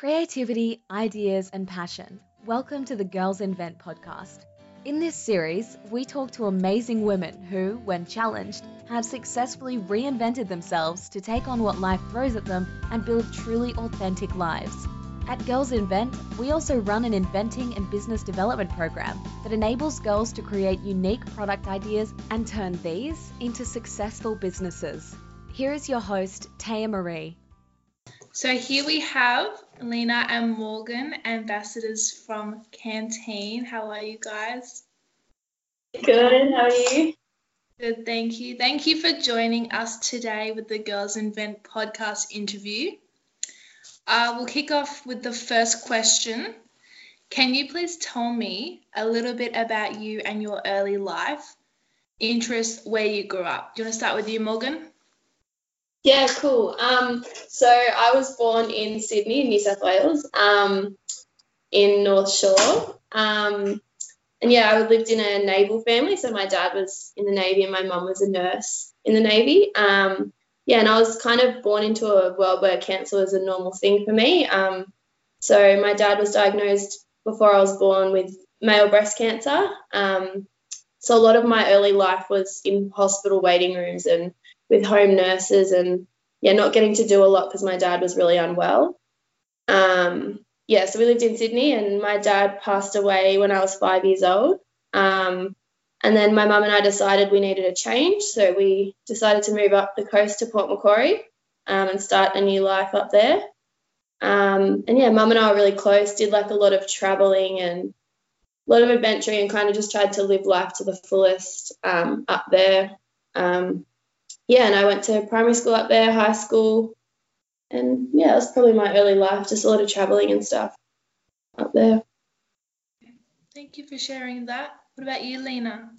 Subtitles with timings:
[0.00, 2.20] Creativity, ideas, and passion.
[2.46, 4.46] Welcome to the Girls Invent podcast.
[4.86, 11.10] In this series, we talk to amazing women who, when challenged, have successfully reinvented themselves
[11.10, 14.74] to take on what life throws at them and build truly authentic lives.
[15.28, 20.32] At Girls Invent, we also run an inventing and business development program that enables girls
[20.32, 25.14] to create unique product ideas and turn these into successful businesses.
[25.52, 27.36] Here is your host, Taya Marie.
[28.32, 29.50] So here we have
[29.82, 33.64] Lena and Morgan, ambassadors from Canteen.
[33.64, 34.84] How are you guys?
[36.04, 37.14] Good, how are you?
[37.80, 38.56] Good, thank you.
[38.56, 42.90] Thank you for joining us today with the Girls Invent podcast interview.
[44.06, 46.54] Uh, we'll kick off with the first question.
[47.30, 51.56] Can you please tell me a little bit about you and your early life,
[52.18, 53.74] interests, where you grew up?
[53.74, 54.89] Do you want to start with you, Morgan?
[56.02, 56.76] Yeah, cool.
[56.78, 60.96] Um, so I was born in Sydney, New South Wales, um,
[61.70, 62.96] in North Shore.
[63.12, 63.80] Um,
[64.40, 66.16] and yeah, I lived in a naval family.
[66.16, 69.20] So my dad was in the Navy and my mum was a nurse in the
[69.20, 69.74] Navy.
[69.74, 70.32] Um,
[70.64, 73.72] yeah, and I was kind of born into a world where cancer was a normal
[73.72, 74.46] thing for me.
[74.46, 74.86] Um,
[75.40, 79.68] so my dad was diagnosed before I was born with male breast cancer.
[79.92, 80.46] Um,
[80.98, 84.32] so a lot of my early life was in hospital waiting rooms and
[84.70, 86.06] with home nurses and
[86.40, 88.98] yeah, not getting to do a lot because my dad was really unwell.
[89.68, 93.74] Um, yeah, so we lived in Sydney and my dad passed away when I was
[93.74, 94.60] five years old.
[94.94, 95.54] Um,
[96.02, 98.22] and then my mum and I decided we needed a change.
[98.22, 101.20] So we decided to move up the coast to Port Macquarie
[101.66, 103.42] um, and start a new life up there.
[104.22, 107.60] Um, and yeah, mum and I were really close, did like a lot of traveling
[107.60, 107.94] and
[108.68, 111.72] a lot of adventuring and kind of just tried to live life to the fullest
[111.82, 112.92] um, up there.
[113.34, 113.86] Um,
[114.50, 116.92] yeah, and I went to primary school up there, high school,
[117.70, 120.74] and yeah, it was probably my early life, just a lot of traveling and stuff
[121.56, 122.02] up there.
[123.54, 124.70] Thank you for sharing that.
[124.96, 125.92] What about you, Lena?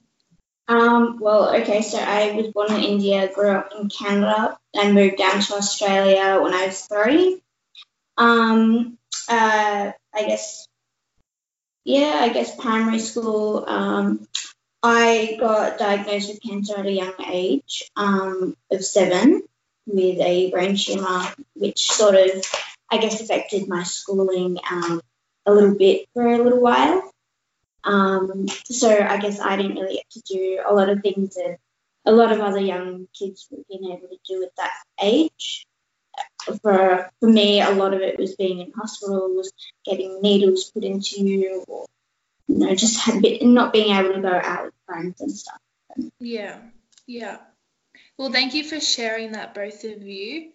[0.67, 5.15] Um, well, okay, so I was born in India, grew up in Canada, and moved
[5.15, 7.41] down to Australia when I was three.
[8.17, 8.97] Um,
[9.29, 10.67] uh, I guess,
[11.85, 13.63] yeah, I guess primary school.
[13.65, 14.27] Um,
[14.83, 19.43] I got diagnosed with cancer at a young age um, of seven
[19.85, 22.43] with a brain tumor, which sort of,
[22.89, 25.01] I guess, affected my schooling um,
[25.45, 27.11] a little bit for a little while.
[27.83, 31.57] Um, so I guess I didn't really get to do a lot of things that
[32.05, 35.67] a lot of other young kids would have been able to do at that age.
[36.61, 39.51] For, for me, a lot of it was being in hospitals,
[39.85, 41.85] getting needles put into you, or
[42.51, 45.59] you know, just had bit, not being able to go out with friends and stuff.
[46.19, 46.57] Yeah,
[47.07, 47.37] yeah.
[48.17, 50.51] Well, thank you for sharing that, both of you.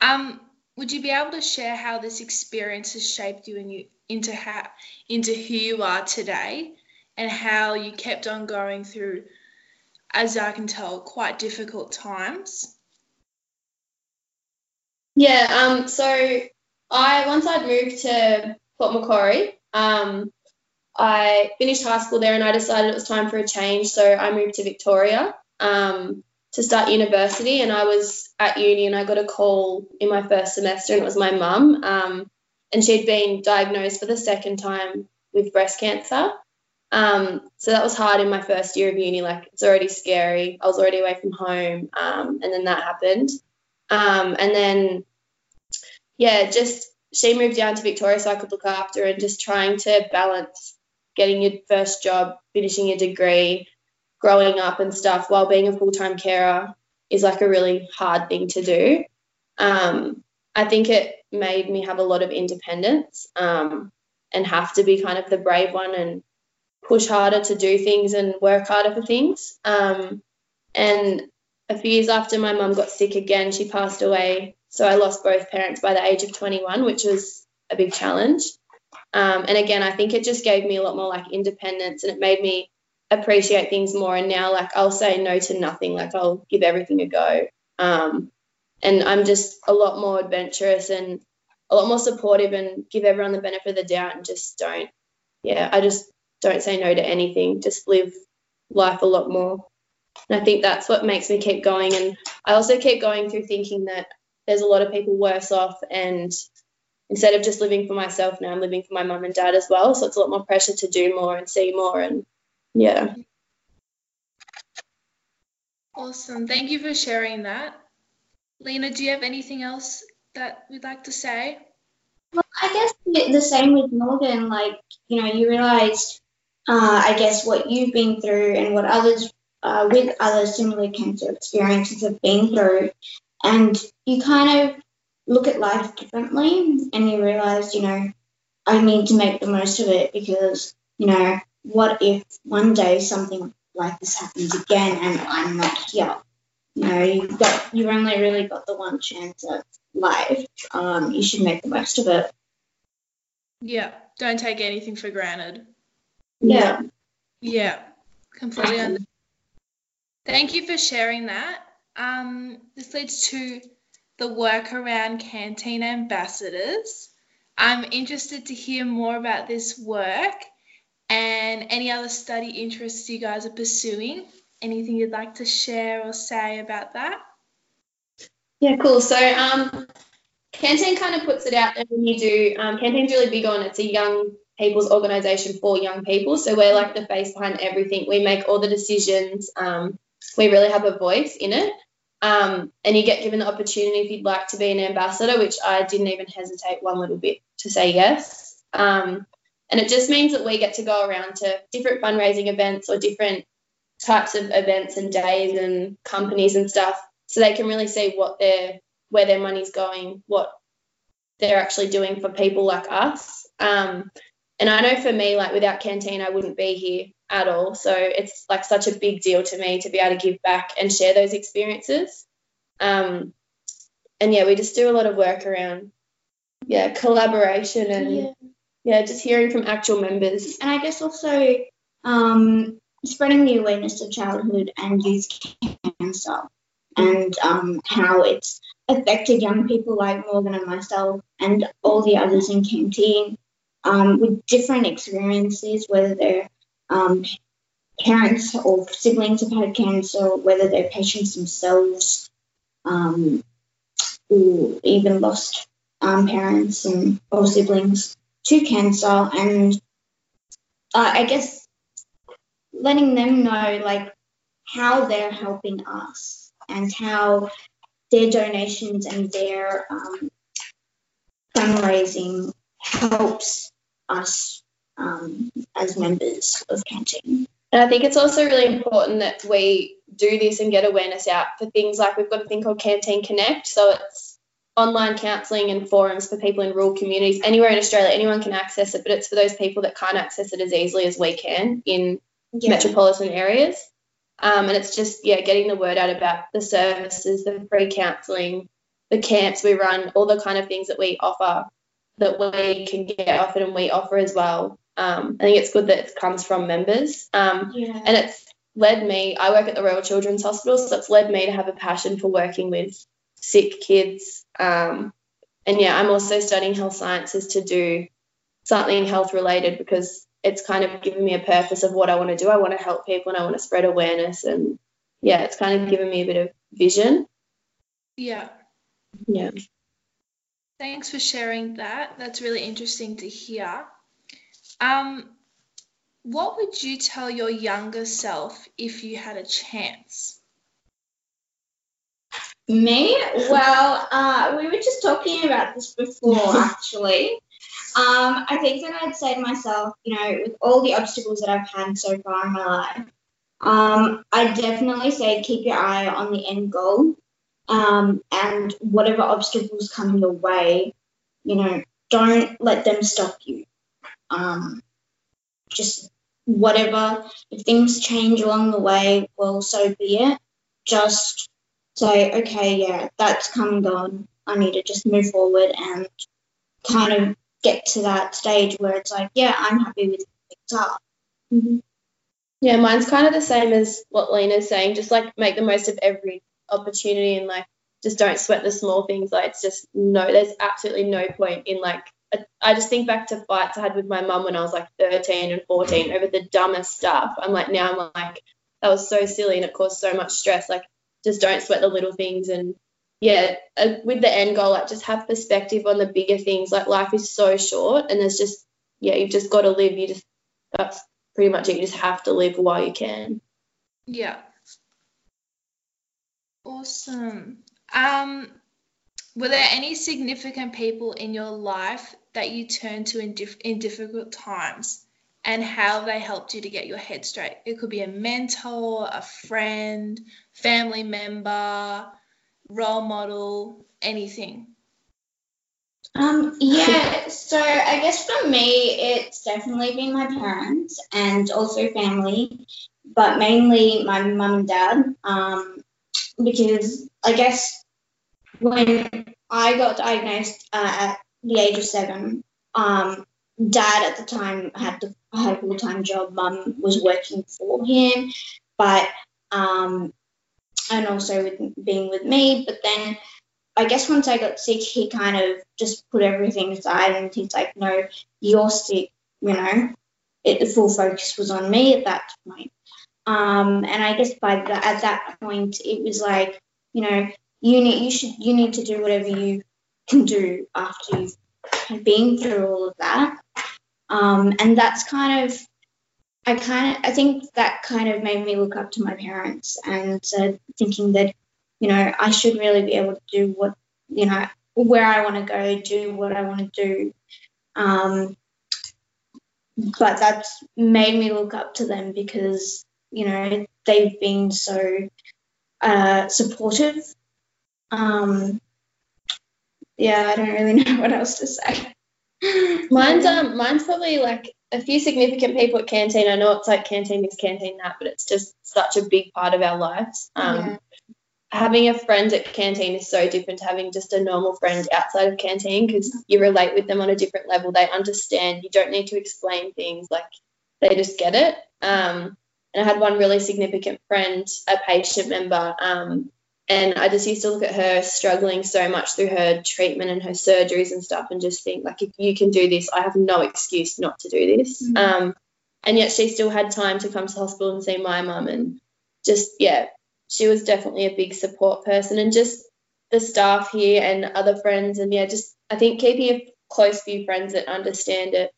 [0.00, 0.40] Um,
[0.76, 4.34] would you be able to share how this experience has shaped you and you into
[4.34, 4.66] how
[5.08, 6.72] into who you are today,
[7.16, 9.24] and how you kept on going through,
[10.12, 12.74] as I can tell, quite difficult times?
[15.14, 15.46] Yeah.
[15.50, 15.88] Um.
[15.88, 16.04] So
[16.90, 19.58] I once I'd moved to Port Macquarie.
[19.72, 20.32] Um,
[20.96, 23.88] I finished high school there and I decided it was time for a change.
[23.88, 26.22] So I moved to Victoria um,
[26.52, 27.60] to start university.
[27.60, 31.02] And I was at uni and I got a call in my first semester and
[31.02, 31.82] it was my mum.
[31.82, 32.30] Um,
[32.72, 36.30] and she'd been diagnosed for the second time with breast cancer.
[36.92, 39.20] Um, so that was hard in my first year of uni.
[39.20, 40.58] Like it's already scary.
[40.60, 41.88] I was already away from home.
[41.92, 43.30] Um, and then that happened.
[43.90, 45.04] Um, and then,
[46.18, 49.78] yeah, just she moved down to Victoria so I could look after and just trying
[49.78, 50.76] to balance
[51.16, 53.68] getting your first job, finishing your degree,
[54.20, 56.74] growing up and stuff while being a full time carer
[57.10, 59.04] is like a really hard thing to do.
[59.58, 60.22] Um,
[60.54, 63.92] I think it made me have a lot of independence um,
[64.32, 66.22] and have to be kind of the brave one and
[66.86, 69.58] push harder to do things and work harder for things.
[69.64, 70.22] Um,
[70.74, 71.22] and
[71.68, 74.56] a few years after my mum got sick again, she passed away.
[74.68, 78.42] So I lost both parents by the age of 21, which was a big challenge.
[79.14, 82.12] Um, and again, I think it just gave me a lot more like independence and
[82.12, 82.68] it made me
[83.10, 84.16] appreciate things more.
[84.16, 87.46] And now, like, I'll say no to nothing, like, I'll give everything a go.
[87.78, 88.32] Um,
[88.82, 91.20] and I'm just a lot more adventurous and
[91.70, 94.90] a lot more supportive and give everyone the benefit of the doubt and just don't,
[95.44, 96.06] yeah, I just
[96.42, 98.12] don't say no to anything, just live
[98.70, 99.64] life a lot more.
[100.28, 101.94] And I think that's what makes me keep going.
[101.94, 104.08] And I also keep going through thinking that
[104.46, 106.32] there's a lot of people worse off and
[107.10, 109.66] instead of just living for myself now, I'm living for my mum and dad as
[109.68, 109.94] well.
[109.94, 112.00] So it's a lot more pressure to do more and see more.
[112.00, 112.24] And
[112.74, 113.14] yeah.
[115.94, 116.46] Awesome.
[116.46, 117.74] Thank you for sharing that.
[118.60, 120.04] Lena, do you have anything else
[120.34, 121.58] that we'd like to say?
[122.32, 124.48] Well, I guess the same with Morgan.
[124.48, 126.20] Like, you know, you realize,
[126.68, 131.30] uh, I guess, what you've been through and what others uh, with other similar cancer
[131.30, 132.90] experiences have been through.
[133.44, 134.76] And you kind of
[135.26, 138.12] look at life differently and you realize, you know,
[138.66, 143.00] I need to make the most of it because, you know, what if one day
[143.00, 146.16] something like this happens again and I'm not here?
[146.74, 150.44] You know, you've got you've only really got the one chance at life.
[150.72, 152.30] Um, you should make the most of it.
[153.60, 155.66] Yeah, don't take anything for granted.
[156.40, 156.82] Yeah.
[157.40, 157.78] Yeah,
[158.38, 159.06] completely understand.
[160.26, 161.60] Thank you for sharing that.
[161.96, 163.60] Um, this leads to
[164.18, 167.10] the work around canteen ambassadors.
[167.56, 170.34] I'm interested to hear more about this work
[171.08, 174.26] and any other study interests you guys are pursuing.
[174.62, 177.20] Anything you'd like to share or say about that?
[178.60, 179.00] Yeah, cool.
[179.00, 179.86] So, um,
[180.52, 182.56] Canteen kind of puts it out there when you do.
[182.58, 186.36] Um, Canteen's really big on it's a young people's organisation for young people.
[186.36, 188.06] So we're like the face behind everything.
[188.08, 189.50] We make all the decisions.
[189.56, 189.98] Um,
[190.38, 191.72] we really have a voice in it.
[192.24, 195.56] Um, and you get given the opportunity if you'd like to be an ambassador, which
[195.62, 198.62] I didn't even hesitate one little bit to say yes.
[198.72, 199.26] Um,
[199.70, 202.98] and it just means that we get to go around to different fundraising events or
[202.98, 203.44] different
[204.02, 208.38] types of events and days and companies and stuff, so they can really see what
[208.38, 208.80] their
[209.10, 210.50] where their money's going, what
[211.40, 213.46] they're actually doing for people like us.
[213.60, 214.10] Um,
[214.58, 217.74] and I know for me, like without Canteen, I wouldn't be here at all.
[217.74, 220.70] So it's like such a big deal to me to be able to give back
[220.80, 222.24] and share those experiences.
[222.78, 223.34] Um,
[224.20, 225.90] and yeah, we just do a lot of work around,
[226.64, 228.30] yeah, collaboration and yeah,
[228.84, 230.58] yeah just hearing from actual members.
[230.60, 231.56] And I guess also
[232.04, 235.26] um, spreading the awareness of childhood and youth
[235.98, 236.42] cancer
[236.96, 242.48] and um, how it's affected young people like Morgan and myself and all the others
[242.48, 243.38] in Canteen
[243.82, 246.48] um, with different experiences, whether they're
[246.94, 247.24] um,
[248.00, 252.30] parents or siblings have had cancer, whether they're patients themselves,
[252.84, 253.42] um,
[254.28, 255.66] or even lost
[256.00, 259.74] um, parents and or siblings to cancer, and
[260.94, 261.66] uh, I guess
[262.72, 264.12] letting them know like
[264.66, 267.50] how they're helping us and how
[268.10, 270.30] their donations and their um,
[271.56, 273.70] fundraising helps
[274.08, 274.63] us
[274.96, 277.46] um, as members of Canteen.
[277.72, 281.46] And I think it's also really important that we do this and get awareness out
[281.58, 283.66] for things like we've got a thing called Canteen Connect.
[283.66, 284.38] So it's
[284.76, 287.40] online counselling and forums for people in rural communities.
[287.42, 290.52] Anywhere in Australia, anyone can access it, but it's for those people that can't access
[290.52, 292.20] it as easily as we can in
[292.52, 292.70] yeah.
[292.70, 293.76] metropolitan areas.
[294.40, 298.68] Um, and it's just, yeah, getting the word out about the services, the free counselling,
[299.10, 301.66] the camps we run, all the kind of things that we offer
[302.18, 304.78] that we can get offered and we offer as well.
[304.96, 307.28] Um, I think it's good that it comes from members.
[307.32, 308.00] Um, yeah.
[308.04, 308.44] And it's
[308.76, 311.68] led me, I work at the Royal Children's Hospital, so it's led me to have
[311.68, 312.94] a passion for working with
[313.36, 314.44] sick kids.
[314.58, 315.12] Um,
[315.66, 318.06] and yeah, I'm also studying health sciences to do
[318.64, 322.30] something health related because it's kind of given me a purpose of what I want
[322.30, 322.50] to do.
[322.50, 324.44] I want to help people and I want to spread awareness.
[324.44, 324.78] And
[325.22, 327.26] yeah, it's kind of given me a bit of vision.
[328.16, 328.48] Yeah.
[329.26, 329.50] Yeah.
[330.78, 332.18] Thanks for sharing that.
[332.18, 333.84] That's really interesting to hear.
[334.84, 335.24] Um,
[336.24, 340.38] what would you tell your younger self if you had a chance?
[342.68, 343.16] Me?
[343.48, 347.30] Well, uh, we were just talking about this before, actually.
[347.96, 351.50] Um, I think that I'd say to myself, you know, with all the obstacles that
[351.50, 353.06] I've had so far in my life,
[353.60, 357.14] um, I'd definitely say keep your eye on the end goal
[357.68, 360.92] um, and whatever obstacles come in your way,
[361.44, 363.64] you know, don't let them stop you.
[364.34, 364.82] Um,
[365.70, 366.10] just
[366.44, 370.38] whatever, if things change along the way, well, so be it.
[370.84, 371.48] Just
[371.94, 374.28] say, okay, yeah, that's come and gone.
[374.46, 376.08] I need to just move forward and
[376.86, 380.80] kind of get to that stage where it's like, yeah, I'm happy with things.
[381.52, 381.78] Mm-hmm.
[382.60, 384.94] Yeah, mine's kind of the same as what Lena's saying.
[384.94, 387.66] Just like make the most of every opportunity and like
[388.02, 389.32] just don't sweat the small things.
[389.32, 392.04] Like it's just no, there's absolutely no point in like.
[392.60, 394.88] I just think back to fights I had with my mum when I was like
[394.98, 397.34] 13 and 14 over the dumbest stuff.
[397.38, 398.42] I'm like now I'm like
[398.82, 400.68] that was so silly and it caused so much stress.
[400.68, 400.84] Like
[401.24, 402.74] just don't sweat the little things and
[403.20, 406.70] yeah, uh, with the end goal, like just have perspective on the bigger things.
[406.70, 408.66] Like life is so short, and there's just
[409.00, 409.92] yeah, you've just got to live.
[409.92, 410.24] You just
[410.76, 411.00] that's
[411.34, 411.76] pretty much it.
[411.76, 413.40] You just have to live while you can.
[414.04, 414.36] Yeah.
[416.64, 417.58] Awesome.
[417.94, 418.50] Um,
[419.34, 423.78] were there any significant people in your life that you turn to in, dif- in
[423.78, 425.04] difficult times
[425.44, 427.56] and how they helped you to get your head straight.
[427.66, 430.20] It could be a mentor, a friend,
[430.52, 432.06] family member,
[432.68, 434.68] role model, anything.
[436.16, 442.66] Um, yeah, so I guess for me, it's definitely been my parents and also family,
[443.04, 445.14] but mainly my mum and dad.
[445.24, 445.78] Um,
[446.42, 447.84] because I guess
[448.60, 449.08] when
[449.50, 452.42] I got diagnosed uh, at the age of seven,
[452.74, 453.26] um,
[453.70, 456.32] dad at the time had the had a full time job.
[456.32, 458.32] Mum was working for him,
[458.76, 459.08] but
[459.52, 460.12] um,
[460.90, 462.64] and also with being with me.
[462.66, 463.16] But then
[463.76, 467.54] I guess once I got sick, he kind of just put everything aside and he's
[467.54, 468.04] like, no,
[468.40, 469.10] you're sick,
[469.40, 469.92] you know.
[470.44, 472.70] It, the full focus was on me at that point.
[473.26, 476.60] Um, and I guess by the, at that point, it was like,
[476.92, 477.28] you know,
[477.62, 479.62] you need you should you need to do whatever you
[480.08, 483.38] can do after you've been through all of that.
[484.08, 485.58] Um, and that's kind of
[486.46, 489.78] I kind of I think that kind of made me look up to my parents
[489.84, 490.22] and
[490.78, 491.34] thinking that
[491.80, 493.74] you know I should really be able to do what
[494.08, 497.14] you know where I want to go, do what I want to do.
[497.76, 498.36] Um,
[499.76, 505.08] but that's made me look up to them because you know they've been so
[505.80, 507.02] uh, supportive.
[507.90, 508.60] Um,
[509.96, 511.92] yeah, I don't really know what else to say.
[512.90, 516.28] Mine's um mine's probably like a few significant people at canteen.
[516.28, 519.54] I know it's like canteen this, canteen that, but it's just such a big part
[519.54, 520.30] of our lives.
[520.36, 520.76] Um, Yeah.
[521.52, 525.32] Having a friend at canteen is so different to having just a normal friend outside
[525.32, 527.70] of canteen because you relate with them on a different level.
[527.70, 528.64] They understand.
[528.64, 530.08] You don't need to explain things.
[530.10, 530.24] Like
[530.80, 531.54] they just get it.
[531.80, 532.36] Um,
[532.74, 536.30] and I had one really significant friend, a patient member, um,
[536.68, 540.22] and I just used to look at her struggling so much through her treatment and
[540.22, 543.16] her surgeries and stuff, and just think like, if you can do this, I have
[543.16, 544.82] no excuse not to do this.
[544.82, 544.98] Mhm.
[544.98, 545.34] Um,
[545.82, 548.48] and yet she still had time to come to the hospital and see my mum,
[548.48, 548.80] and
[549.24, 549.86] just yeah,
[550.28, 552.64] she was definitely a big support person, and just
[553.10, 557.24] the staff here and other friends, and yeah, just I think keeping a close few
[557.26, 558.50] friends that understand it,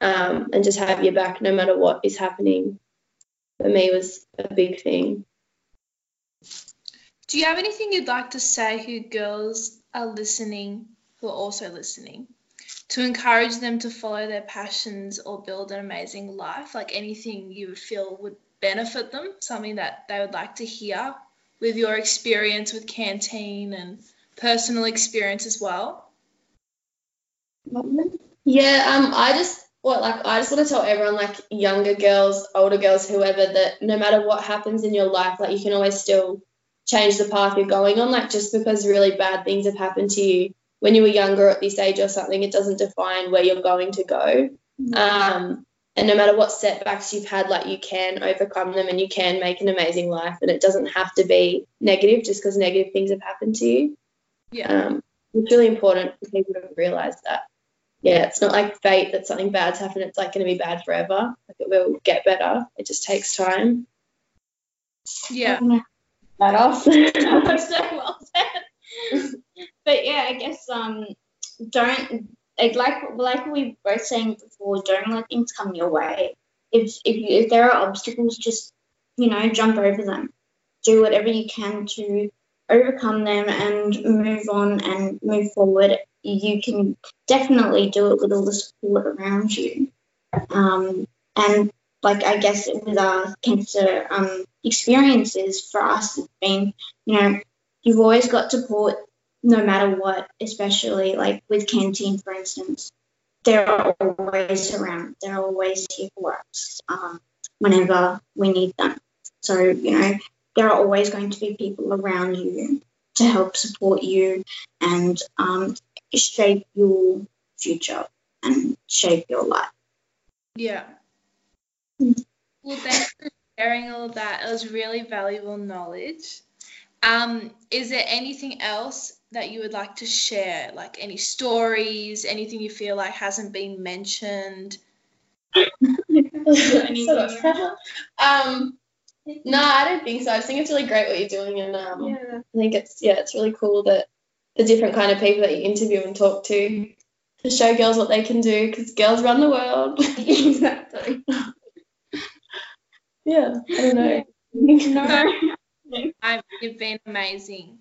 [0.00, 2.78] um, and just have your back no matter what is happening,
[3.58, 5.24] for me was a big thing.
[7.34, 10.86] Do you have anything you'd like to say who girls are listening,
[11.20, 12.28] who are also listening,
[12.90, 16.76] to encourage them to follow their passions or build an amazing life?
[16.76, 21.16] Like anything you would feel would benefit them, something that they would like to hear
[21.58, 23.98] with your experience with Canteen and
[24.36, 26.08] personal experience as well?
[28.44, 32.46] Yeah, um, I just what like I just want to tell everyone, like younger girls,
[32.54, 35.98] older girls, whoever, that no matter what happens in your life, like you can always
[35.98, 36.40] still
[36.86, 38.10] change the path you're going on.
[38.10, 41.62] Like just because really bad things have happened to you when you were younger at
[41.62, 44.50] this age or something, it doesn't define where you're going to go.
[44.94, 45.64] Um,
[45.96, 49.40] and no matter what setbacks you've had, like you can overcome them and you can
[49.40, 50.36] make an amazing life.
[50.42, 53.96] And it doesn't have to be negative just because negative things have happened to you.
[54.52, 54.70] Yeah.
[54.70, 57.44] Um, it's really important for people to realize that.
[58.02, 60.04] Yeah, it's not like fate that something bad's happened.
[60.04, 61.34] It's like going to be bad forever.
[61.48, 62.66] Like it will get better.
[62.76, 63.86] It just takes time.
[65.30, 65.60] Yeah.
[66.38, 66.84] That off.
[66.84, 69.40] that was so well said.
[69.84, 71.06] but yeah, I guess um,
[71.70, 74.82] don't like like like we were saying before.
[74.84, 76.34] Don't let things come your way.
[76.72, 78.72] If if you, if there are obstacles, just
[79.16, 80.30] you know jump over them.
[80.84, 82.30] Do whatever you can to
[82.68, 85.98] overcome them and move on and move forward.
[86.22, 89.88] You can definitely do it with all the support around you.
[90.50, 91.70] Um, and
[92.02, 96.72] like I guess with our cancer um, experiences for us, it's been
[97.06, 97.40] you know
[97.82, 98.96] you've always got support
[99.42, 102.90] no matter what, especially like with canteen for instance.
[103.44, 105.16] They're always around.
[105.20, 107.20] They're always here for us um,
[107.58, 108.96] whenever we need them.
[109.42, 110.14] So you know
[110.56, 112.80] there are always going to be people around you
[113.16, 114.42] to help support you
[114.80, 115.74] and um,
[116.14, 117.20] shape your
[117.58, 118.06] future
[118.42, 119.70] and shape your life.
[120.56, 120.84] Yeah.
[122.00, 122.24] Mm.
[122.62, 124.44] Well, thanks for sharing all of that.
[124.46, 126.40] It was really valuable knowledge.
[127.02, 130.72] Um, is there anything else that you would like to share?
[130.74, 134.78] Like any stories, anything you feel like hasn't been mentioned?
[138.18, 138.78] um,
[139.44, 140.32] no, I don't think so.
[140.32, 142.38] I just think it's really great what you're doing, and um, Yeah.
[142.38, 144.06] I think it's yeah, it's really cool that
[144.56, 146.88] the different kind of people that you interview and talk to
[147.42, 150.00] to show girls what they can do because girls run the world.
[150.18, 151.24] exactly.
[153.24, 154.24] yeah, I don't know.
[155.86, 156.40] No.
[156.62, 157.78] You've been amazing.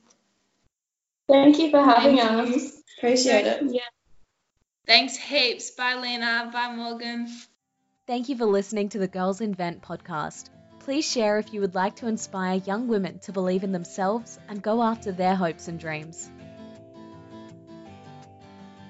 [1.28, 2.82] Thank you for having Thank us.
[2.98, 3.64] Appreciate it.
[3.68, 3.82] Yeah.
[4.86, 5.72] Thanks heaps.
[5.72, 6.50] Bye, Lena.
[6.52, 7.28] Bye, Morgan.
[8.06, 10.50] Thank you for listening to the Girls Invent podcast.
[10.80, 14.62] Please share if you would like to inspire young women to believe in themselves and
[14.62, 16.30] go after their hopes and dreams.